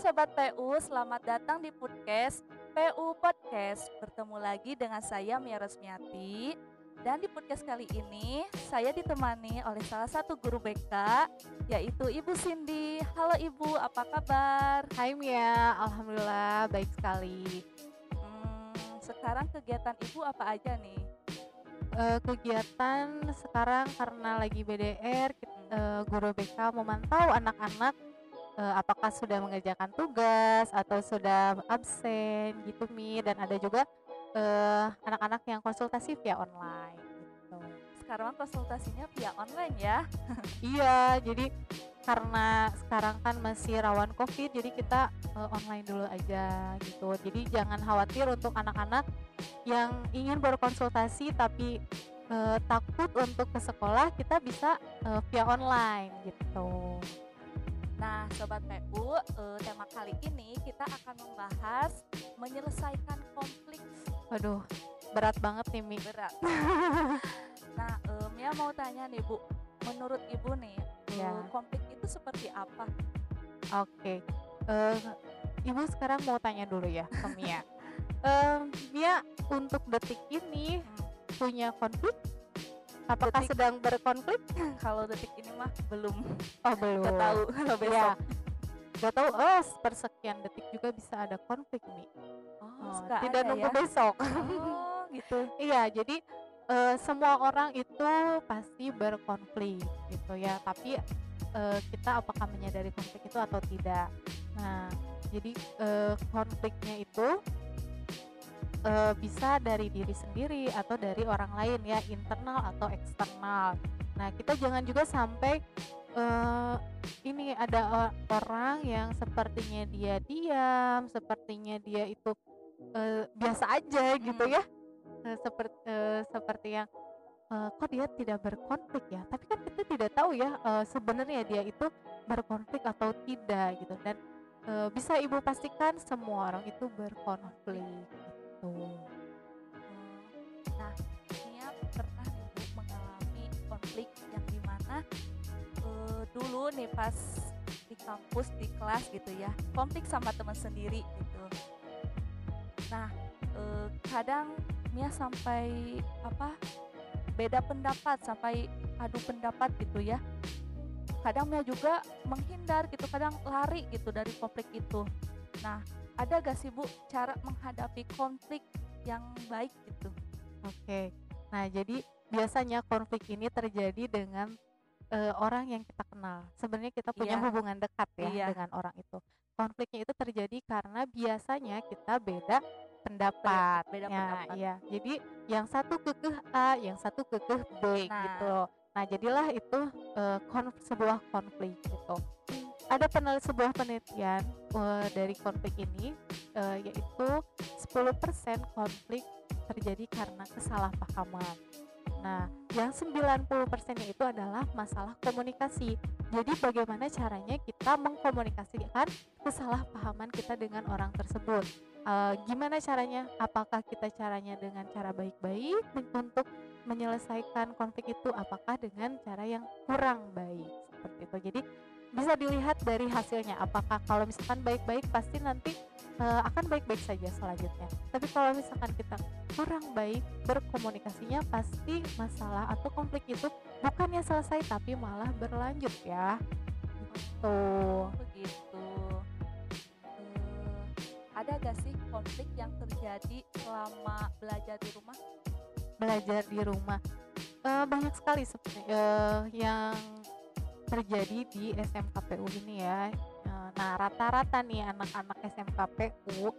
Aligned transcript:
Sobat 0.00 0.32
PU, 0.32 0.80
selamat 0.80 1.20
datang 1.28 1.60
di 1.60 1.68
podcast 1.68 2.40
PU 2.72 3.12
Podcast. 3.20 3.84
Bertemu 4.00 4.40
lagi 4.40 4.72
dengan 4.72 5.04
saya 5.04 5.36
Mia 5.36 5.60
Resmiati. 5.60 6.56
Dan 7.04 7.20
di 7.20 7.28
podcast 7.28 7.60
kali 7.68 7.84
ini, 7.92 8.48
saya 8.72 8.96
ditemani 8.96 9.60
oleh 9.60 9.84
salah 9.84 10.08
satu 10.08 10.40
guru 10.40 10.56
BK, 10.56 10.88
yaitu 11.68 12.08
Ibu 12.16 12.32
Cindy. 12.32 13.04
Halo 13.12 13.36
Ibu, 13.44 13.76
apa 13.76 14.08
kabar? 14.08 14.88
Hai 14.96 15.12
Mia, 15.12 15.76
Alhamdulillah 15.76 16.72
baik 16.72 16.88
sekali. 16.96 17.60
Hmm, 18.16 18.72
sekarang 19.04 19.52
kegiatan 19.52 20.00
Ibu 20.00 20.24
apa 20.24 20.56
aja 20.56 20.80
nih? 20.80 21.00
Uh, 21.92 22.16
kegiatan 22.24 23.20
sekarang 23.36 23.84
karena 24.00 24.40
lagi 24.40 24.64
BDR, 24.64 25.36
kita, 25.36 25.76
uh, 25.76 26.00
guru 26.08 26.32
BK 26.32 26.72
memantau 26.72 27.36
anak-anak 27.36 27.92
uh, 28.60 28.74
apakah 28.76 29.08
sudah 29.08 29.40
mengerjakan 29.40 29.88
tugas 29.96 30.68
atau 30.70 31.00
sudah 31.00 31.56
absen 31.64 32.52
gitu 32.68 32.84
Mi 32.92 33.24
dan 33.24 33.40
ada 33.40 33.56
juga 33.56 33.88
anak-anak 35.08 35.40
uh, 35.42 35.48
yang 35.48 35.60
konsultasi 35.64 36.20
via 36.20 36.36
online 36.36 37.00
gitu. 37.00 37.56
Sekarang 38.04 38.36
konsultasinya 38.36 39.06
via 39.16 39.32
online 39.40 39.76
ya? 39.80 39.98
iya, 40.76 41.16
jadi 41.24 41.48
karena 42.04 42.72
sekarang 42.84 43.22
kan 43.22 43.36
masih 43.38 43.78
rawan 43.80 44.10
COVID, 44.18 44.50
jadi 44.50 44.70
kita 44.74 45.00
uh, 45.36 45.48
online 45.56 45.86
dulu 45.86 46.06
aja 46.10 46.74
gitu. 46.82 47.14
Jadi 47.22 47.40
jangan 47.54 47.80
khawatir 47.80 48.26
untuk 48.28 48.52
anak-anak 48.56 49.06
yang 49.62 49.94
ingin 50.10 50.42
berkonsultasi 50.42 51.32
tapi 51.36 51.78
uh, 52.32 52.58
takut 52.66 53.10
untuk 53.14 53.46
ke 53.52 53.60
sekolah, 53.62 54.10
kita 54.18 54.42
bisa 54.42 54.74
uh, 55.06 55.22
via 55.30 55.44
online 55.46 56.10
gitu. 56.26 56.89
Sobat 58.40 58.64
PU, 58.64 58.96
uh, 58.96 59.20
eh, 59.20 59.58
tema 59.60 59.84
kali 59.92 60.16
ini 60.24 60.56
kita 60.64 60.88
akan 60.88 61.12
membahas 61.28 61.92
menyelesaikan 62.40 63.20
konflik. 63.36 63.84
Waduh, 64.32 64.64
berat 65.12 65.36
banget 65.44 65.68
nih 65.68 65.84
Mi. 65.84 66.00
Berat. 66.00 66.32
nah, 67.76 68.00
um, 68.08 68.32
ya 68.40 68.48
mau 68.56 68.72
tanya 68.72 69.12
nih 69.12 69.20
Bu, 69.28 69.36
menurut 69.84 70.24
Ibu 70.32 70.56
nih, 70.56 70.72
ya. 71.20 71.36
uh, 71.36 71.44
konflik 71.52 71.84
itu 71.92 72.08
seperti 72.08 72.48
apa? 72.56 72.88
Oke, 73.76 73.92
okay. 74.00 74.18
uh, 74.72 74.96
Ibu 75.60 75.84
sekarang 75.92 76.24
mau 76.24 76.40
tanya 76.40 76.64
dulu 76.64 76.88
ya 76.88 77.04
ke 77.12 77.28
Mia. 77.36 77.60
um, 78.24 78.72
Mia 78.96 79.20
untuk 79.52 79.84
detik 79.84 80.16
ini 80.32 80.80
hmm. 80.80 81.36
punya 81.36 81.76
konflik 81.76 82.16
Apakah 83.10 83.42
detik, 83.42 83.50
sedang 83.50 83.74
berkonflik? 83.82 84.42
kalau 84.78 85.02
detik 85.10 85.32
ini 85.34 85.50
mah 85.58 85.70
belum. 85.90 86.16
Oh 86.62 86.74
belum. 86.78 87.04
Gak 87.04 87.18
tahu 87.18 87.40
kalau 87.58 87.76
besok. 87.82 87.94
Ya. 87.98 88.14
Gak 89.00 89.12
tahu. 89.18 89.28
Oh 89.34 89.60
persekian 89.82 90.36
detik 90.46 90.66
juga 90.70 90.88
bisa 90.94 91.14
ada 91.18 91.36
konflik 91.42 91.82
nih. 91.82 92.06
Oh, 92.62 92.70
oh 92.86 93.18
tidak 93.18 93.42
nunggu 93.50 93.68
ya? 93.68 93.74
besok. 93.74 94.14
Oh 94.22 95.02
gitu. 95.10 95.38
iya 95.58 95.90
jadi 95.90 96.22
uh, 96.70 96.94
semua 97.02 97.34
orang 97.42 97.74
itu 97.74 98.10
pasti 98.46 98.94
berkonflik 98.94 99.82
gitu 100.14 100.32
ya. 100.38 100.62
Tapi 100.62 100.94
uh, 101.50 101.78
kita 101.90 102.22
apakah 102.22 102.46
menyadari 102.46 102.94
konflik 102.94 103.26
itu 103.26 103.38
atau 103.42 103.58
tidak? 103.66 104.06
Nah 104.54 104.86
jadi 105.34 105.50
uh, 105.82 106.14
konfliknya 106.30 106.94
itu 107.02 107.26
uh, 108.84 109.12
bisa 109.16 109.60
dari 109.60 109.92
diri 109.92 110.14
sendiri 110.14 110.68
atau 110.72 110.96
dari 110.96 111.24
orang 111.24 111.52
lain 111.56 111.80
ya 111.84 111.98
internal 112.08 112.72
atau 112.76 112.88
eksternal. 112.92 113.76
Nah 114.16 114.28
kita 114.36 114.56
jangan 114.56 114.82
juga 114.84 115.02
sampai 115.08 115.64
uh, 116.16 116.76
ini 117.24 117.52
ada 117.56 118.12
orang 118.28 118.84
yang 118.84 119.08
sepertinya 119.16 119.84
dia 119.88 120.16
diam, 120.24 121.08
sepertinya 121.12 121.76
dia 121.80 122.04
itu 122.08 122.32
uh, 122.92 123.24
biasa 123.36 123.64
aja 123.80 124.16
hmm. 124.16 124.22
gitu 124.28 124.44
ya, 124.48 124.62
uh, 125.24 125.36
seperti 125.40 125.78
seperti 126.32 126.68
yang 126.80 126.88
uh, 127.52 127.68
kok 127.76 127.88
dia 127.88 128.06
tidak 128.16 128.38
berkonflik 128.44 129.06
ya. 129.08 129.22
Tapi 129.28 129.44
kan 129.48 129.58
kita 129.64 129.82
tidak 129.88 130.10
tahu 130.16 130.36
ya 130.36 130.56
uh, 130.64 130.84
sebenarnya 130.84 131.44
dia 131.44 131.62
itu 131.64 131.86
berkonflik 132.28 132.84
atau 132.84 133.12
tidak 133.26 133.80
gitu 133.80 133.94
dan 134.04 134.16
uh, 134.68 134.88
bisa 134.92 135.16
ibu 135.18 135.40
pastikan 135.40 135.96
semua 135.98 136.54
orang 136.54 136.64
itu 136.68 136.86
berkonflik 136.94 138.29
gitu. 138.60 138.92
Nah, 140.76 140.92
Nia 141.48 141.68
pernah 141.96 142.26
nih 142.28 142.68
mengalami 142.76 143.44
konflik 143.72 144.08
yang 144.36 144.44
di 144.52 144.60
mana 144.60 145.00
uh, 145.88 146.22
dulu 146.36 146.68
nih 146.76 146.88
pas 146.92 147.16
di 147.88 147.96
kampus 147.96 148.52
di 148.60 148.68
kelas 148.76 149.08
gitu 149.10 149.32
ya 149.40 149.50
konflik 149.72 150.04
sama 150.04 150.30
teman 150.36 150.52
sendiri 150.52 151.00
gitu. 151.00 151.44
Nah, 152.92 153.08
uh, 153.56 153.88
kadang 154.12 154.52
Mia 154.92 155.08
sampai 155.08 155.96
apa 156.26 156.52
beda 157.38 157.62
pendapat 157.64 158.18
sampai 158.20 158.68
adu 159.00 159.16
pendapat 159.22 159.72
gitu 159.80 160.02
ya 160.02 160.20
kadang 161.22 161.48
Mia 161.48 161.62
juga 161.62 162.02
menghindar 162.26 162.90
gitu 162.90 163.06
kadang 163.08 163.32
lari 163.46 163.86
gitu 163.88 164.10
dari 164.10 164.34
konflik 164.36 164.66
itu 164.74 165.06
nah 165.62 165.78
ada 166.20 166.36
gak 166.44 166.56
sih 166.60 166.68
Bu 166.68 166.84
cara 167.08 167.32
menghadapi 167.40 168.04
konflik 168.12 168.60
yang 169.08 169.24
baik 169.48 169.72
gitu? 169.88 170.12
Oke, 170.68 171.08
nah 171.48 171.64
jadi 171.64 172.04
biasanya 172.28 172.84
konflik 172.84 173.24
ini 173.32 173.48
terjadi 173.48 174.04
dengan 174.04 174.52
uh, 175.08 175.32
orang 175.40 175.72
yang 175.72 175.82
kita 175.82 176.04
kenal. 176.04 176.44
Sebenarnya 176.60 176.92
kita 176.92 177.16
punya 177.16 177.40
yeah. 177.40 177.44
hubungan 177.48 177.76
dekat 177.80 178.08
ya 178.20 178.28
yeah. 178.28 178.48
dengan 178.52 178.68
orang 178.76 178.92
itu. 179.00 179.16
Konfliknya 179.56 180.04
itu 180.04 180.12
terjadi 180.12 180.56
karena 180.68 181.08
biasanya 181.08 181.80
kita 181.88 182.20
beda 182.20 182.60
pendapat. 183.00 183.82
Beda 183.88 184.08
ya, 184.08 184.20
pendapat. 184.20 184.56
Ya, 184.60 184.74
jadi 184.92 185.12
yang 185.48 185.64
satu 185.64 185.96
kekeh 186.04 186.36
A, 186.52 186.76
yang 186.76 187.00
satu 187.00 187.24
kekeh 187.24 187.64
B 187.80 187.84
nah. 188.08 188.20
gitu. 188.28 188.54
Nah, 188.90 189.04
jadilah 189.08 189.46
itu 189.56 189.80
uh, 190.20 190.38
konf 190.52 190.76
sebuah 190.84 191.24
konflik 191.32 191.72
gitu 191.80 192.16
ada 192.90 193.06
penel 193.06 193.38
sebuah 193.38 193.70
penelitian 193.70 194.42
uh, 194.74 195.06
dari 195.14 195.38
konflik 195.38 195.78
ini 195.78 196.10
uh, 196.58 196.76
yaitu 196.82 197.28
10% 197.86 197.94
konflik 198.74 199.22
terjadi 199.70 200.04
karena 200.10 200.42
kesalahpahaman. 200.50 201.54
Nah, 202.20 202.50
yang 202.76 202.92
90% 202.92 203.48
itu 204.04 204.22
adalah 204.26 204.66
masalah 204.76 205.16
komunikasi. 205.24 205.96
Jadi 206.30 206.52
bagaimana 206.60 207.08
caranya 207.08 207.56
kita 207.62 207.96
mengkomunikasikan 207.96 209.08
kesalahpahaman 209.40 210.28
kita 210.28 210.58
dengan 210.58 210.84
orang 210.92 211.08
tersebut? 211.16 211.64
Uh, 212.04 212.36
gimana 212.44 212.76
caranya? 212.82 213.24
Apakah 213.40 213.80
kita 213.86 214.12
caranya 214.12 214.58
dengan 214.60 214.84
cara 214.92 215.16
baik-baik 215.16 215.80
untuk 216.12 216.44
menyelesaikan 216.84 217.72
konflik 217.78 218.12
itu? 218.12 218.28
Apakah 218.36 218.76
dengan 218.76 219.16
cara 219.24 219.48
yang 219.48 219.64
kurang 219.88 220.28
baik? 220.36 220.68
Seperti 220.92 221.22
itu. 221.24 221.36
Jadi 221.40 221.60
bisa 222.10 222.34
dilihat 222.34 222.76
dari 222.82 223.06
hasilnya. 223.06 223.54
Apakah 223.62 224.02
kalau 224.06 224.26
misalkan 224.26 224.58
baik-baik 224.66 225.06
pasti 225.14 225.38
nanti 225.38 225.72
uh, 226.18 226.42
akan 226.50 226.66
baik-baik 226.66 227.00
saja 227.00 227.30
selanjutnya. 227.38 227.88
Tapi 228.10 228.26
kalau 228.34 228.50
misalkan 228.54 228.90
kita 228.98 229.16
kurang 229.54 229.84
baik 229.94 230.22
berkomunikasinya 230.44 231.42
pasti 231.48 232.02
masalah 232.18 232.66
atau 232.70 232.90
konflik 232.90 233.22
itu 233.30 233.46
bukannya 233.80 234.22
selesai 234.26 234.66
tapi 234.66 234.98
malah 234.98 235.30
berlanjut 235.38 235.94
ya. 236.02 236.36
Tuh 237.38 238.10
begitu. 238.18 238.84
Uh, 240.10 240.82
ada 241.38 241.56
gak 241.62 241.76
sih 241.86 241.94
konflik 242.10 242.46
yang 242.58 242.70
terjadi 242.82 243.38
selama 243.62 244.28
belajar 244.42 244.76
di 244.82 244.90
rumah? 244.92 245.16
Belajar 245.96 246.42
di 246.50 246.60
rumah. 246.60 247.00
Uh, 247.60 247.84
banyak 247.84 248.12
sekali 248.16 248.44
seperti 248.44 248.80
uh, 248.88 249.44
yang 249.52 249.92
terjadi 250.90 251.38
di 251.46 251.64
SMKPU 251.78 252.46
ini 252.66 252.82
ya. 252.82 253.14
Eh, 253.46 253.68
nah, 253.78 253.94
rata-rata 253.94 254.58
nih 254.66 254.82
anak-anak 254.90 255.38
SMKPU 255.46 256.50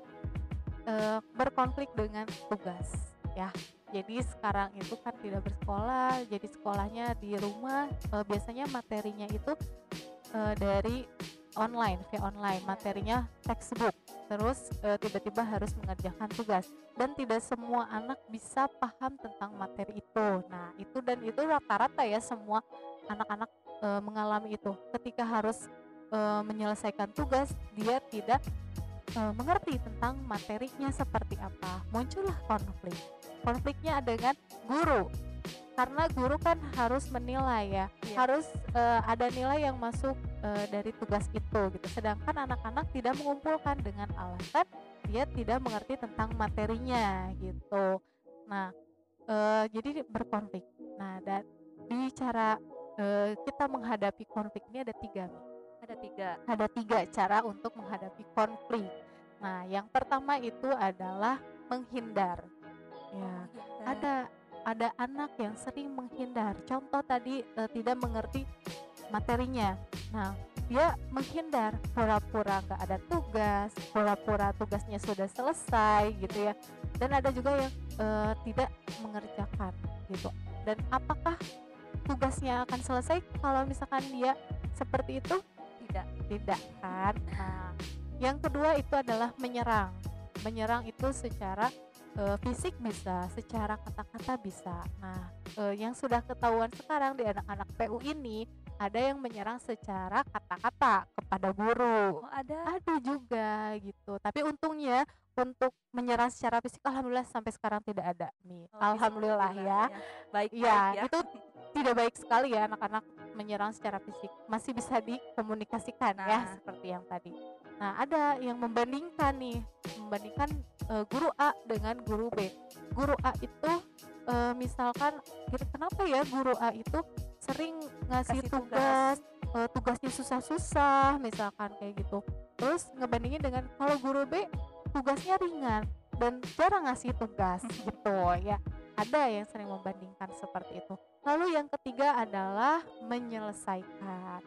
eh, 0.88 1.20
berkonflik 1.36 1.92
dengan 1.92 2.26
tugas 2.48 3.12
ya. 3.36 3.52
Jadi 3.92 4.24
sekarang 4.24 4.72
itu 4.80 4.96
kan 5.04 5.12
tidak 5.20 5.44
bersekolah, 5.44 6.24
jadi 6.32 6.48
sekolahnya 6.48 7.06
di 7.20 7.36
rumah. 7.36 7.92
Eh, 7.92 8.24
biasanya 8.24 8.72
materinya 8.72 9.28
itu 9.28 9.52
eh, 10.32 10.54
dari 10.56 11.04
online, 11.60 12.00
via 12.08 12.24
online. 12.24 12.64
Materinya 12.64 13.28
textbook. 13.44 13.92
Terus 14.32 14.72
eh, 14.80 14.96
tiba-tiba 14.96 15.44
harus 15.44 15.76
mengerjakan 15.76 16.32
tugas 16.32 16.72
dan 16.96 17.12
tidak 17.20 17.44
semua 17.44 17.84
anak 17.92 18.16
bisa 18.32 18.72
paham 18.80 19.20
tentang 19.20 19.52
materi 19.60 20.00
itu. 20.00 20.28
Nah, 20.48 20.72
itu 20.80 20.98
dan 21.04 21.20
itu 21.20 21.42
rata-rata 21.44 22.08
ya 22.08 22.24
semua 22.24 22.64
anak-anak 23.12 23.52
e, 23.82 23.88
mengalami 24.06 24.56
itu 24.56 24.72
ketika 24.96 25.26
harus 25.26 25.68
e, 26.14 26.20
menyelesaikan 26.46 27.10
tugas 27.12 27.52
dia 27.74 27.98
tidak 28.14 28.40
e, 29.12 29.22
mengerti 29.36 29.82
tentang 29.82 30.22
materinya 30.30 30.94
seperti 30.94 31.36
apa 31.42 31.82
muncullah 31.90 32.38
konflik 32.46 32.96
konfliknya 33.42 33.98
dengan 34.06 34.38
guru 34.70 35.10
karena 35.74 36.04
guru 36.14 36.38
kan 36.38 36.62
harus 36.78 37.10
menilai 37.10 37.66
ya 37.66 37.88
yeah. 37.90 37.90
harus 38.14 38.46
e, 38.76 38.82
ada 39.08 39.28
nilai 39.34 39.66
yang 39.66 39.82
masuk 39.82 40.14
e, 40.44 40.50
dari 40.70 40.92
tugas 41.00 41.26
itu 41.32 41.62
gitu. 41.74 41.88
Sedangkan 41.90 42.46
anak-anak 42.46 42.92
tidak 42.94 43.18
mengumpulkan 43.18 43.80
dengan 43.82 44.10
alasan 44.14 44.68
dia 45.10 45.26
tidak 45.28 45.60
mengerti 45.64 45.98
tentang 45.98 46.30
materinya 46.38 47.34
gitu. 47.40 47.98
Nah, 48.46 48.70
e, 49.26 49.36
jadi 49.74 50.06
berkonflik. 50.06 50.64
Nah, 51.00 51.18
dan 51.26 51.44
di 51.90 52.08
cara 52.14 52.56
e, 53.02 53.34
kita 53.42 53.66
menghadapi 53.66 54.24
konflik 54.30 54.62
ini 54.70 54.86
ada 54.86 54.94
tiga 54.94 55.26
Ada 55.82 55.96
tiga. 55.98 56.30
Ada 56.46 56.66
tiga 56.70 56.98
cara 57.10 57.38
untuk 57.42 57.74
menghadapi 57.74 58.22
konflik. 58.38 58.86
Nah, 59.42 59.66
yang 59.66 59.90
pertama 59.90 60.38
itu 60.38 60.70
adalah 60.78 61.42
menghindar. 61.66 62.46
Ya, 63.10 63.34
ada 63.90 64.14
ada 64.62 64.94
anak 65.02 65.34
yang 65.42 65.58
sering 65.58 65.90
menghindar. 65.90 66.54
Contoh 66.70 67.02
tadi 67.02 67.42
e, 67.42 67.62
tidak 67.74 67.98
mengerti 67.98 68.46
materinya. 69.10 69.74
Nah, 70.14 70.38
dia 70.70 70.94
menghindar, 71.10 71.76
pura-pura 71.98 72.62
nggak 72.62 72.82
ada 72.86 72.98
tugas, 73.10 73.74
pura-pura 73.90 74.54
tugasnya 74.54 75.02
sudah 75.02 75.26
selesai 75.26 76.14
gitu 76.22 76.46
ya. 76.46 76.54
Dan 77.02 77.10
ada 77.18 77.34
juga 77.34 77.58
yang 77.58 77.74
e, 77.98 78.06
tidak 78.46 78.70
mengerjakan 79.02 79.74
gitu. 80.14 80.30
Dan 80.62 80.78
apakah 80.94 81.36
tugasnya 82.06 82.66
akan 82.68 82.80
selesai 82.82 83.18
kalau 83.42 83.66
misalkan 83.66 84.04
dia 84.12 84.34
seperti 84.76 85.22
itu? 85.22 85.38
Tidak, 85.88 86.08
tidak 86.32 86.62
kan. 86.80 87.16
Nah, 87.36 87.72
yang 88.22 88.38
kedua 88.38 88.78
itu 88.78 88.94
adalah 88.96 89.34
menyerang. 89.42 89.92
Menyerang 90.42 90.88
itu 90.88 91.10
secara 91.14 91.70
uh, 92.18 92.38
fisik 92.42 92.76
bisa, 92.80 93.28
secara 93.32 93.78
kata-kata 93.80 94.34
bisa. 94.42 94.78
Nah, 95.00 95.30
uh, 95.60 95.74
yang 95.76 95.94
sudah 95.96 96.24
ketahuan 96.24 96.72
sekarang 96.74 97.16
di 97.16 97.24
anak-anak 97.28 97.68
PU 97.78 98.00
ini 98.04 98.48
ada 98.82 98.98
yang 98.98 99.22
menyerang 99.22 99.62
secara 99.62 100.26
kata-kata 100.26 101.06
kepada 101.14 101.54
guru. 101.54 102.26
Oh, 102.26 102.32
ada. 102.34 102.82
Ada 102.82 102.96
juga 102.98 103.78
gitu. 103.78 104.18
Tapi 104.18 104.40
untungnya 104.42 105.06
untuk 105.38 105.72
menyerang 105.96 106.34
secara 106.34 106.60
fisik 106.60 106.82
alhamdulillah 106.84 107.28
sampai 107.30 107.52
sekarang 107.54 107.82
tidak 107.86 108.18
ada 108.18 108.28
nih. 108.44 108.66
Oh, 108.74 108.82
alhamdulillah 108.82 109.52
ya. 109.54 109.64
ya. 109.64 109.84
Baik, 110.34 110.52
ya, 110.52 110.66
baik 110.66 110.98
ya. 110.98 111.04
Itu 111.08 111.20
tidak 111.72 111.94
baik 111.98 112.16
sekali 112.16 112.54
ya 112.54 112.68
anak-anak 112.68 113.04
menyerang 113.36 113.72
secara 113.72 113.98
fisik. 114.04 114.30
Masih 114.48 114.76
bisa 114.76 115.00
dikomunikasikan 115.00 116.14
ya, 116.16 116.24
nah. 116.24 116.28
ya 116.28 116.40
seperti 116.60 116.88
yang 116.92 117.04
tadi. 117.08 117.32
Nah, 117.82 117.98
ada 117.98 118.38
yang 118.38 118.62
membandingkan 118.62 119.34
nih, 119.42 119.58
membandingkan 119.98 120.50
uh, 120.92 121.04
guru 121.10 121.32
A 121.40 121.56
dengan 121.66 121.98
guru 122.06 122.30
B. 122.30 122.52
Guru 122.94 123.16
A 123.26 123.34
itu 123.42 123.72
uh, 124.30 124.54
misalkan 124.54 125.18
kenapa 125.72 126.02
ya 126.06 126.22
guru 126.30 126.54
A 126.62 126.70
itu 126.76 127.00
sering 127.42 127.82
ngasih 128.06 128.46
Kasih 128.46 128.52
tugas, 128.54 129.18
tugas 129.18 129.58
uh, 129.58 129.68
tugasnya 129.74 130.12
susah-susah 130.14 131.18
misalkan 131.18 131.70
kayak 131.82 132.06
gitu. 132.06 132.22
Terus 132.60 132.86
ngebandingin 132.94 133.42
dengan 133.42 133.64
kalau 133.82 133.98
guru 133.98 134.24
B 134.30 134.46
tugasnya 134.94 135.42
ringan 135.42 135.84
dan 136.22 136.38
jarang 136.54 136.86
ngasih 136.86 137.18
tugas 137.18 137.66
gitu 137.66 138.14
ya. 138.46 138.62
Ada 139.00 139.22
yang 139.32 139.46
sering 139.50 139.70
membandingkan 139.70 140.30
seperti 140.38 140.82
itu. 140.84 140.96
Lalu 141.24 141.56
yang 141.56 141.68
ketiga 141.70 142.18
adalah 142.18 142.84
menyelesaikan 143.08 144.42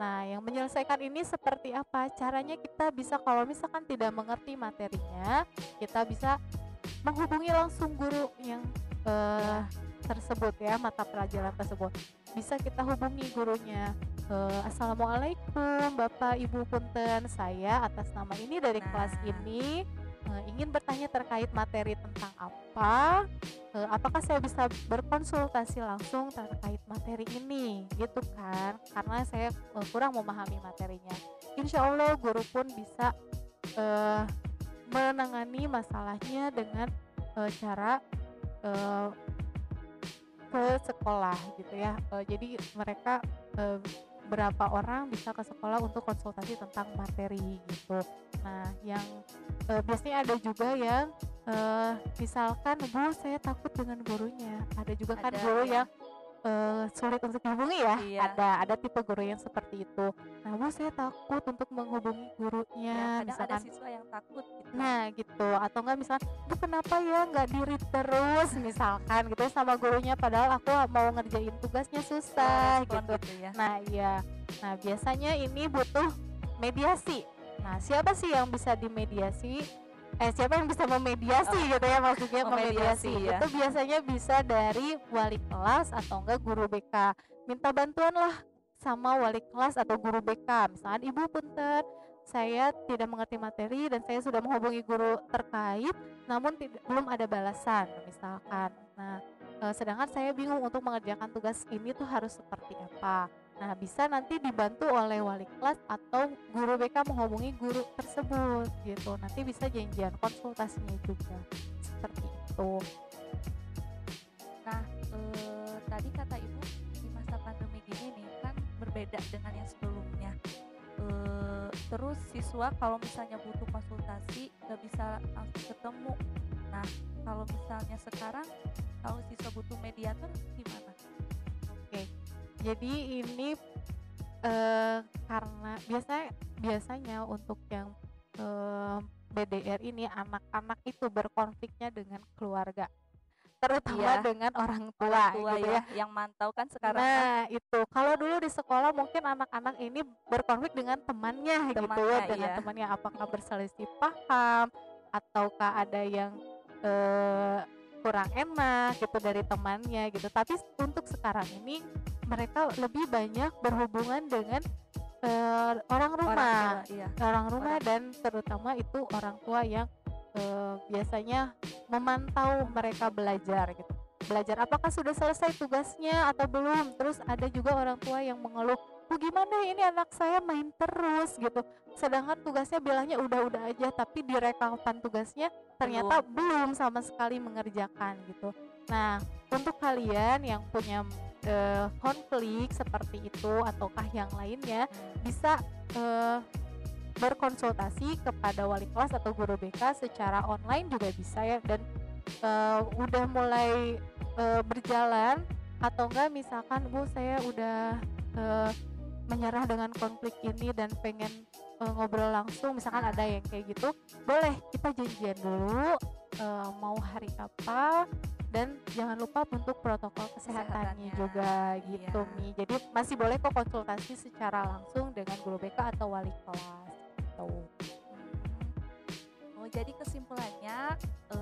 Nah, 0.00 0.24
yang 0.24 0.40
menyelesaikan 0.40 0.96
ini 1.04 1.20
seperti 1.20 1.76
apa? 1.76 2.08
Caranya 2.16 2.56
kita 2.56 2.88
bisa 2.88 3.20
kalau 3.20 3.44
misalkan 3.44 3.84
tidak 3.84 4.08
mengerti 4.16 4.56
materinya, 4.56 5.44
kita 5.76 6.08
bisa 6.08 6.40
menghubungi 7.04 7.52
langsung 7.52 7.92
guru 8.00 8.32
yang 8.40 8.64
uh, 9.04 9.60
tersebut 10.08 10.56
ya, 10.56 10.80
mata 10.80 11.04
pelajaran 11.04 11.52
tersebut. 11.52 11.92
Bisa 12.32 12.56
kita 12.56 12.80
hubungi 12.80 13.28
gurunya. 13.36 13.92
Uh, 14.32 14.64
Assalamualaikum 14.64 15.92
Bapak 15.92 16.40
Ibu 16.40 16.64
Punten, 16.64 17.28
saya 17.28 17.84
atas 17.84 18.08
nama 18.16 18.32
ini 18.40 18.56
dari 18.56 18.80
nah. 18.80 18.88
kelas 18.88 19.14
ini 19.28 19.84
uh, 20.32 20.42
ingin 20.48 20.72
bertanya 20.72 21.12
terkait 21.12 21.52
materi 21.52 21.92
tentang 21.92 22.32
apa, 22.40 23.28
uh, 23.74 23.88
apakah 23.90 24.22
saya 24.22 24.38
bisa 24.42 24.66
berkonsultasi 24.88 25.82
langsung 25.82 26.30
terkait 26.30 26.80
materi 26.86 27.26
ini, 27.36 27.86
gitu 27.98 28.20
kan? 28.34 28.78
Karena 28.94 29.22
saya 29.26 29.48
uh, 29.74 29.84
kurang 29.90 30.14
memahami 30.16 30.58
materinya. 30.62 31.14
Insya 31.58 31.86
Allah 31.86 32.14
guru 32.16 32.42
pun 32.50 32.66
bisa 32.72 33.12
uh, 33.76 34.24
menangani 34.90 35.70
masalahnya 35.70 36.50
dengan 36.50 36.88
uh, 37.38 37.50
cara 37.58 38.02
uh, 38.66 39.08
ke 40.50 40.64
sekolah 40.82 41.38
gitu 41.62 41.74
ya. 41.78 41.94
Uh, 42.10 42.26
jadi 42.26 42.58
mereka 42.74 43.22
uh, 43.54 43.78
berapa 44.30 44.64
orang 44.70 45.10
bisa 45.10 45.34
ke 45.34 45.42
sekolah 45.42 45.82
untuk 45.82 46.06
konsultasi 46.06 46.54
tentang 46.54 46.86
materi 46.94 47.58
gitu. 47.66 47.98
Nah, 48.46 48.70
yang 48.86 49.02
uh, 49.66 49.82
biasanya 49.82 50.22
ada 50.22 50.34
juga 50.38 50.74
yang 50.78 51.10
uh, 51.46 51.92
misalkan 52.18 52.76
bu 52.90 53.12
saya 53.16 53.38
takut 53.40 53.72
dengan 53.72 53.98
gurunya. 54.04 54.60
Ada 54.76 54.92
juga 54.96 55.14
kan 55.16 55.32
ada, 55.32 55.38
kan 55.38 55.44
guru 55.44 55.62
ya. 55.64 55.72
yang 55.82 55.86
uh, 56.44 56.84
sulit 56.92 57.20
untuk 57.20 57.40
dihubungi 57.40 57.78
ya. 57.80 57.96
Iya. 58.00 58.20
Ada 58.32 58.48
ada 58.66 58.74
tipe 58.76 59.00
guru 59.04 59.22
yang 59.24 59.40
seperti 59.40 59.84
itu. 59.84 60.06
Nah, 60.44 60.52
Bu 60.56 60.68
saya 60.72 60.90
takut 60.92 61.42
untuk 61.44 61.68
menghubungi 61.72 62.26
gurunya. 62.36 63.22
Ya, 63.22 63.28
misalkan, 63.28 63.60
ada 63.60 63.64
siswa 63.64 63.88
yang 63.88 64.06
takut 64.08 64.44
gitu. 64.44 64.70
Nah, 64.76 65.00
gitu. 65.12 65.48
Atau 65.60 65.78
enggak 65.84 65.98
misalkan, 66.00 66.26
Bu 66.48 66.54
kenapa 66.56 66.94
ya 67.00 67.20
nggak 67.28 67.46
diri 67.52 67.76
terus 67.90 68.50
misalkan 68.58 69.20
gitu 69.28 69.44
sama 69.52 69.72
gurunya 69.76 70.14
padahal 70.16 70.56
aku 70.56 70.72
mau 70.90 71.08
ngerjain 71.14 71.54
tugasnya 71.60 72.02
susah 72.04 72.84
gitu. 72.88 72.96
gitu 73.16 73.32
ya. 73.40 73.50
Nah, 73.56 73.74
iya. 73.92 74.12
Nah, 74.64 74.74
biasanya 74.80 75.36
ini 75.36 75.68
butuh 75.68 76.08
mediasi. 76.60 77.24
Nah, 77.60 77.76
siapa 77.76 78.16
sih 78.16 78.32
yang 78.32 78.48
bisa 78.48 78.72
dimediasi? 78.72 79.60
Eh 80.18 80.30
siapa 80.34 80.58
yang 80.58 80.66
bisa 80.66 80.84
memediasi 80.84 81.58
oh. 81.58 81.70
gitu 81.70 81.86
ya 81.86 81.98
maksudnya 82.02 82.42
oh, 82.42 82.50
memediasi. 82.50 83.12
ya. 83.22 83.38
itu 83.38 83.46
biasanya 83.54 83.98
bisa 84.02 84.36
dari 84.42 84.88
wali 85.14 85.38
kelas 85.46 85.94
atau 85.94 86.24
enggak 86.24 86.38
guru 86.42 86.66
BK 86.66 86.94
minta 87.46 87.68
bantuan 87.70 88.14
lah 88.14 88.34
sama 88.80 89.20
wali 89.20 89.40
kelas 89.52 89.78
atau 89.78 89.96
guru 90.00 90.18
BK 90.24 90.76
misalnya 90.76 91.00
ibu 91.04 91.22
punten 91.30 91.84
saya 92.24 92.70
tidak 92.86 93.08
mengerti 93.10 93.36
materi 93.40 93.90
dan 93.90 94.00
saya 94.06 94.20
sudah 94.22 94.40
menghubungi 94.44 94.86
guru 94.86 95.18
terkait 95.32 95.94
namun 96.30 96.54
tidak, 96.54 96.78
belum 96.86 97.10
ada 97.10 97.26
balasan 97.26 97.90
misalkan. 98.06 98.70
Nah 98.94 99.18
e, 99.60 99.64
sedangkan 99.76 100.08
saya 100.08 100.30
bingung 100.32 100.62
untuk 100.64 100.80
mengerjakan 100.80 101.28
tugas 101.30 101.68
ini 101.68 101.92
tuh 101.92 102.08
harus 102.08 102.32
seperti 102.40 102.72
apa 102.74 103.28
Nah, 103.60 103.76
bisa 103.76 104.08
nanti 104.08 104.40
dibantu 104.40 104.88
oleh 104.88 105.20
wali 105.20 105.44
kelas 105.60 105.76
atau 105.84 106.32
guru 106.56 106.80
BK 106.80 107.12
menghubungi 107.12 107.52
guru 107.60 107.84
tersebut 107.92 108.72
gitu. 108.88 109.20
Nanti 109.20 109.40
bisa 109.44 109.68
janjian 109.68 110.16
konsultasinya 110.16 110.96
juga. 111.04 111.36
Seperti 111.84 112.24
itu. 112.24 112.72
Nah, 114.64 114.80
eh, 115.12 115.76
tadi 115.92 116.08
kata 116.08 116.36
Ibu 116.40 116.60
di 117.04 117.08
masa 117.12 117.36
pandemi 117.44 117.84
gini 117.84 118.16
nih 118.16 118.28
kan 118.40 118.56
berbeda 118.80 119.20
dengan 119.28 119.52
yang 119.52 119.68
sebelumnya. 119.68 120.32
Eh, 121.04 121.68
terus 121.92 122.16
siswa 122.32 122.72
kalau 122.80 122.96
misalnya 122.96 123.36
butuh 123.44 123.68
konsultasi 123.68 124.48
nggak 124.64 124.80
bisa 124.88 125.20
langsung 125.36 125.64
ketemu. 125.68 126.12
Nah, 126.72 126.86
kalau 127.28 127.44
misalnya 127.44 127.96
sekarang 128.08 128.48
kalau 129.04 129.20
siswa 129.28 129.52
butuh 129.52 129.76
mediator 129.84 130.32
gimana? 130.56 130.89
Jadi 132.60 132.92
ini 133.24 133.56
uh, 134.44 135.00
karena 135.28 135.72
biasanya 135.88 136.28
biasanya 136.60 137.18
untuk 137.24 137.58
yang 137.72 137.88
uh, 138.40 139.00
BDR 139.30 139.80
ini 139.80 140.04
anak-anak 140.10 140.78
itu 140.84 141.06
berkonfliknya 141.08 141.88
dengan 141.94 142.20
keluarga 142.36 142.90
terutama 143.60 144.00
iya. 144.00 144.24
dengan 144.24 144.52
orang 144.56 144.88
tua, 144.96 145.04
orang 145.04 145.32
tua 145.36 145.52
gitu 145.60 145.68
ya. 145.68 145.72
ya 145.76 145.82
yang 146.00 146.10
mantau 146.10 146.48
kan 146.48 146.64
sekarang 146.72 147.04
nah 147.04 147.44
kan. 147.44 147.52
itu 147.52 147.78
kalau 147.92 148.12
dulu 148.16 148.40
di 148.40 148.48
sekolah 148.48 148.90
mungkin 148.96 149.20
anak-anak 149.20 149.76
ini 149.84 150.00
berkonflik 150.32 150.72
dengan 150.72 150.96
temannya, 151.04 151.68
temannya 151.76 151.76
gitu 151.76 152.00
ya 152.08 152.18
dengan 152.24 152.48
iya. 152.48 152.56
temannya 152.56 152.86
apakah 152.88 153.28
berselisih 153.28 153.84
paham 154.00 154.72
ataukah 155.12 155.76
ada 155.76 156.00
yang 156.00 156.32
uh, 156.80 157.60
kurang 158.00 158.28
enak 158.32 158.96
gitu 158.98 159.16
dari 159.20 159.42
temannya 159.44 160.10
gitu 160.12 160.28
tapi 160.32 160.56
untuk 160.80 161.04
sekarang 161.06 161.46
ini 161.62 161.84
mereka 162.30 162.70
lebih 162.78 163.10
banyak 163.10 163.50
berhubungan 163.58 164.22
dengan 164.30 164.62
uh, 165.24 165.74
orang 165.90 166.12
rumah, 166.14 166.34
orang, 166.34 166.74
iya. 166.88 167.08
orang 167.20 167.46
rumah 167.50 167.76
orang. 167.76 167.86
dan 167.86 168.02
terutama 168.22 168.70
itu 168.78 168.98
orang 169.10 169.36
tua 169.42 169.60
yang 169.66 169.86
uh, 170.38 170.78
biasanya 170.88 171.52
memantau 171.90 172.66
mereka 172.70 173.10
belajar 173.10 173.74
gitu. 173.74 173.92
Belajar 174.30 174.62
apakah 174.62 174.94
sudah 174.94 175.10
selesai 175.10 175.58
tugasnya 175.58 176.30
atau 176.30 176.46
belum? 176.46 176.94
Terus 176.94 177.18
ada 177.26 177.50
juga 177.50 177.74
orang 177.74 177.98
tua 177.98 178.22
yang 178.22 178.38
mengeluh, 178.38 178.78
"Bu, 179.10 179.18
gimana 179.18 179.66
ini 179.66 179.82
anak 179.82 180.14
saya 180.14 180.38
main 180.38 180.70
terus?" 180.78 181.34
gitu. 181.34 181.66
Sedangkan 181.98 182.38
tugasnya 182.46 182.78
bilangnya 182.78 183.18
udah-udah 183.18 183.74
aja, 183.74 183.90
tapi 183.90 184.22
di 184.22 184.38
rekapan 184.38 185.02
tugasnya 185.02 185.50
ternyata 185.74 186.22
belum. 186.22 186.38
belum 186.38 186.70
sama 186.78 187.02
sekali 187.02 187.42
mengerjakan 187.42 188.14
gitu. 188.30 188.54
Nah, 188.86 189.18
untuk 189.50 189.74
kalian 189.82 190.46
yang 190.46 190.62
punya 190.70 191.02
uh, 191.46 191.86
konflik 191.98 192.70
seperti 192.70 193.26
itu 193.26 193.52
ataukah 193.66 194.06
yang 194.14 194.30
lainnya 194.38 194.86
bisa 195.26 195.58
uh, 195.98 196.38
berkonsultasi 197.20 198.16
kepada 198.24 198.64
wali 198.64 198.88
kelas 198.90 199.12
atau 199.12 199.36
guru 199.36 199.54
BK 199.60 199.92
secara 199.94 200.40
online 200.48 200.88
juga 200.88 201.08
bisa 201.12 201.44
ya 201.44 201.58
dan 201.66 201.80
uh, 202.40 202.80
udah 202.96 203.24
mulai 203.28 204.00
uh, 204.40 204.62
berjalan 204.64 205.44
atau 205.80 206.08
enggak 206.08 206.28
misalkan 206.32 206.80
Bu 206.88 207.04
saya 207.12 207.40
udah 207.44 208.00
uh, 208.36 208.70
menyerah 209.30 209.64
dengan 209.64 209.90
konflik 209.94 210.34
ini 210.42 210.74
dan 210.74 210.90
pengen 210.98 211.30
uh, 211.78 211.94
ngobrol 211.94 212.34
langsung 212.34 212.74
misalkan 212.74 213.06
ada 213.06 213.22
yang 213.22 213.44
kayak 213.46 213.70
gitu 213.70 213.94
boleh. 214.26 214.54
Kita 214.74 214.90
janjian 214.90 215.38
dulu 215.38 215.94
uh, 216.42 216.68
mau 216.82 216.98
hari 216.98 217.30
apa 217.38 218.10
dan 218.50 218.74
jangan 218.90 219.14
lupa 219.14 219.46
untuk 219.54 219.78
protokol 219.78 220.26
kesehatannya, 220.34 221.06
kesehatannya. 221.06 221.10
juga 221.14 221.78
gitu 221.86 222.20
iya. 222.26 222.36
Mi. 222.42 222.48
Jadi 222.58 222.74
masih 222.90 223.14
boleh 223.14 223.38
kok 223.38 223.54
konsultasi 223.54 224.18
secara 224.18 224.66
langsung 224.66 225.14
dengan 225.14 225.38
guru 225.46 225.56
BK 225.62 225.78
atau 225.94 226.10
wali 226.10 226.34
kelas 226.42 226.90
gitu. 227.30 227.46
Oh 229.54 229.68
jadi 229.70 229.92
kesimpulannya 229.94 230.98
e, 231.30 231.38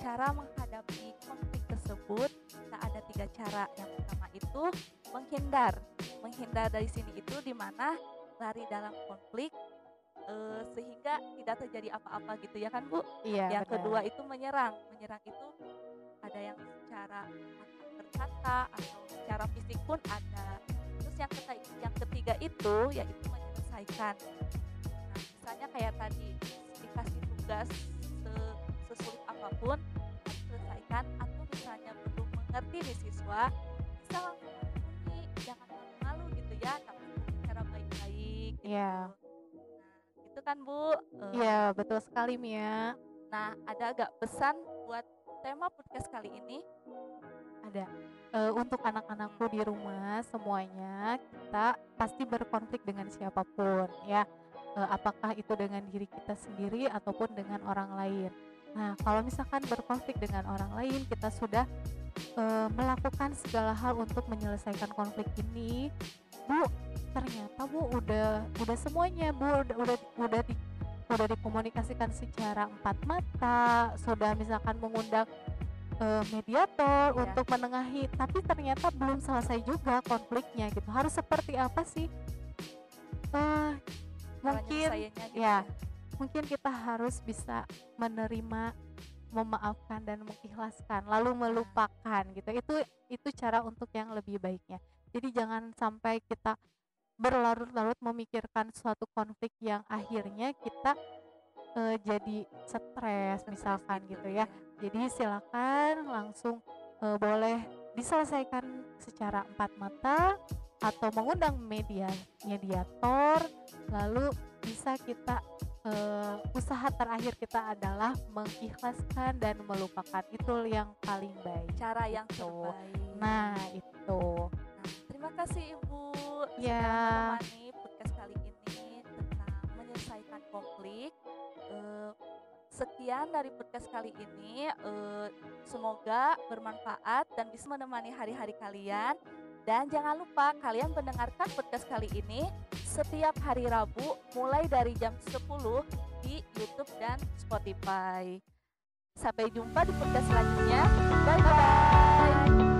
cara 0.00 0.32
menghadapi 0.32 1.12
konflik 1.20 1.62
tersebut 1.68 2.30
kita 2.48 2.76
ada 2.80 3.00
tiga 3.12 3.26
cara. 3.28 3.64
Yang 3.76 3.90
pertama 4.00 4.26
itu 4.32 4.64
menghindar 5.12 5.74
menghindar 6.20 6.68
dari 6.68 6.88
sini 6.90 7.14
itu 7.16 7.34
di 7.42 7.54
mana 7.54 7.94
lari 8.38 8.62
dalam 8.70 8.94
konflik 9.10 9.50
uh, 10.28 10.62
sehingga 10.74 11.18
tidak 11.40 11.56
terjadi 11.66 11.88
apa-apa 11.98 12.38
gitu 12.44 12.56
ya 12.62 12.70
kan 12.70 12.86
Bu? 12.86 13.02
Iya. 13.26 13.60
Yang 13.60 13.64
betul. 13.66 13.74
kedua 13.80 14.00
itu 14.06 14.20
menyerang. 14.26 14.74
Menyerang 14.94 15.22
itu 15.26 15.46
ada 16.22 16.40
yang 16.40 16.58
secara 16.58 17.20
berkata 17.98 18.58
atau 18.72 19.00
secara 19.08 19.44
fisik 19.56 19.78
pun 19.86 19.98
ada. 20.08 20.48
Terus 21.02 21.16
yang 21.18 21.30
ketiga, 21.32 21.54
yang 21.82 21.94
ketiga 21.96 22.34
itu 22.38 22.76
yaitu 22.94 23.26
menyelesaikan. 23.30 24.14
Nah, 24.88 25.18
misalnya 25.18 25.66
kayak 25.74 25.92
tadi 25.98 26.28
dikasih 26.78 27.22
tugas 27.34 27.68
se 28.22 28.32
sesulit 28.88 29.22
apa 29.26 29.48
pun 29.60 29.78
selesaikan 30.48 31.04
atau 31.20 31.42
misalnya 31.52 31.92
belum 32.14 32.28
mengerti 32.32 32.78
nih 32.84 32.96
siswa 33.02 33.42
bisa 34.08 34.18
langsung 34.24 34.54
malu-malu 36.68 36.68
gitu 36.68 36.68
ya 36.68 36.74
tapi 36.84 37.06
cara 37.48 37.60
baik-baik 37.64 38.52
gitu. 38.60 38.68
Yeah 38.68 39.28
gitu 40.38 40.46
kan 40.46 40.58
Bu? 40.62 40.94
Iya, 41.34 41.74
uh, 41.74 41.74
betul 41.74 41.98
sekali 41.98 42.38
Mia. 42.38 42.94
Nah, 43.26 43.58
ada 43.66 43.90
agak 43.90 44.10
pesan 44.22 44.54
buat 44.86 45.02
tema 45.42 45.66
podcast 45.66 46.06
kali 46.14 46.30
ini? 46.30 46.62
Ada. 47.66 47.90
Uh, 48.30 48.54
untuk 48.54 48.78
anak-anakku 48.78 49.50
di 49.50 49.66
rumah 49.66 50.22
semuanya 50.30 51.18
kita 51.18 51.74
pasti 51.98 52.22
berkonflik 52.22 52.86
dengan 52.86 53.10
siapa 53.10 53.42
pun 53.42 53.90
ya. 54.06 54.22
Uh, 54.78 54.86
apakah 54.94 55.34
itu 55.34 55.50
dengan 55.58 55.82
diri 55.90 56.06
kita 56.06 56.38
sendiri 56.38 56.86
ataupun 56.86 57.34
dengan 57.34 57.58
orang 57.66 57.90
lain. 57.98 58.30
Nah, 58.78 58.94
kalau 59.02 59.26
misalkan 59.26 59.66
berkonflik 59.66 60.22
dengan 60.22 60.46
orang 60.54 60.70
lain, 60.78 61.02
kita 61.10 61.34
sudah 61.34 61.66
uh, 62.38 62.70
melakukan 62.78 63.34
segala 63.42 63.74
hal 63.74 63.98
untuk 63.98 64.22
menyelesaikan 64.30 64.94
konflik 64.94 65.26
ini. 65.50 65.90
Bu, 66.48 66.64
ternyata 67.12 67.60
bu 67.68 67.80
udah 67.92 68.40
udah 68.64 68.76
semuanya 68.80 69.28
bu. 69.36 69.44
Udah 69.68 69.76
udah 69.84 69.96
udah 70.16 70.40
di 70.48 70.54
udah 71.08 71.26
dikomunikasikan 71.28 72.08
secara 72.12 72.68
empat 72.68 72.96
mata 73.04 73.92
sudah 74.00 74.32
misalkan 74.36 74.76
mengundang 74.80 75.28
uh, 76.00 76.24
mediator 76.32 77.12
yeah. 77.12 77.20
untuk 77.20 77.44
menengahi. 77.52 78.08
Tapi 78.16 78.38
ternyata 78.40 78.88
belum 78.96 79.20
selesai 79.20 79.60
juga 79.68 80.00
konfliknya 80.08 80.72
gitu. 80.72 80.88
Harus 80.88 81.12
seperti 81.12 81.52
apa 81.60 81.84
sih? 81.84 82.08
Uh, 83.28 83.76
mungkin 84.40 84.88
gitu 84.88 84.96
ya, 84.96 85.10
ya. 85.36 85.56
mungkin 86.16 86.48
kita 86.48 86.72
harus 86.72 87.20
bisa 87.20 87.68
menerima 88.00 88.72
memaafkan 89.28 90.00
dan 90.00 90.24
mengikhlaskan 90.24 91.04
lalu 91.04 91.36
nah. 91.36 91.38
melupakan 91.44 92.24
gitu. 92.32 92.48
Itu 92.56 92.74
itu 93.12 93.28
cara 93.36 93.60
untuk 93.60 93.92
yang 93.92 94.16
lebih 94.16 94.40
baiknya 94.40 94.80
jadi 95.12 95.28
jangan 95.42 95.72
sampai 95.74 96.20
kita 96.24 96.56
berlarut-larut 97.18 97.98
memikirkan 97.98 98.70
suatu 98.70 99.04
konflik 99.10 99.50
yang 99.58 99.82
akhirnya 99.90 100.54
kita 100.62 100.94
uh, 101.74 101.96
jadi 101.98 102.46
stres 102.64 103.42
misalkan 103.50 104.06
gitu 104.06 104.28
ya. 104.30 104.46
Jadi 104.78 105.10
silakan 105.10 106.06
langsung 106.06 106.62
uh, 107.02 107.18
boleh 107.18 107.58
diselesaikan 107.98 108.62
secara 109.02 109.42
empat 109.42 109.70
mata 109.74 110.18
atau 110.78 111.08
mengundang 111.18 111.58
media 111.58 112.06
mediator. 112.46 113.42
Lalu 113.90 114.30
bisa 114.62 114.94
kita 115.02 115.42
uh, 115.90 116.38
usaha 116.54 116.86
terakhir 116.94 117.34
kita 117.34 117.74
adalah 117.74 118.14
mengikhlaskan 118.30 119.42
dan 119.42 119.58
melupakan. 119.66 120.22
Itu 120.30 120.62
yang 120.70 120.94
paling 121.02 121.34
baik. 121.42 121.74
Cara 121.74 122.06
yang 122.06 122.30
terbaik. 122.30 123.02
Nah 123.18 123.58
itu 123.74 124.46
terima 125.18 125.34
kasih 125.34 125.74
ibu 125.74 126.14
ya. 126.62 127.34
menemani 127.42 127.74
podcast 127.74 128.12
kali 128.14 128.38
ini 128.38 129.02
tentang 129.02 129.50
menyelesaikan 129.74 130.40
konflik. 130.54 131.10
Uh, 131.74 132.14
sekian 132.70 133.26
dari 133.34 133.50
podcast 133.50 133.90
kali 133.90 134.14
ini. 134.14 134.70
Uh, 134.86 135.26
semoga 135.66 136.38
bermanfaat 136.46 137.26
dan 137.34 137.50
bisa 137.50 137.66
menemani 137.66 138.14
hari-hari 138.14 138.54
kalian. 138.62 139.18
Dan 139.66 139.90
jangan 139.90 140.22
lupa 140.22 140.54
kalian 140.62 140.94
mendengarkan 140.94 141.50
podcast 141.50 141.90
kali 141.90 142.06
ini 142.14 142.46
setiap 142.86 143.34
hari 143.42 143.66
Rabu 143.66 144.22
mulai 144.38 144.70
dari 144.70 144.94
jam 145.02 145.18
10 145.34 145.42
di 146.22 146.46
YouTube 146.54 146.94
dan 147.02 147.18
Spotify. 147.34 148.38
Sampai 149.18 149.50
jumpa 149.50 149.82
di 149.82 149.90
podcast 149.98 150.26
selanjutnya. 150.30 150.82
Bye 151.26 151.42
bye. 151.42 152.77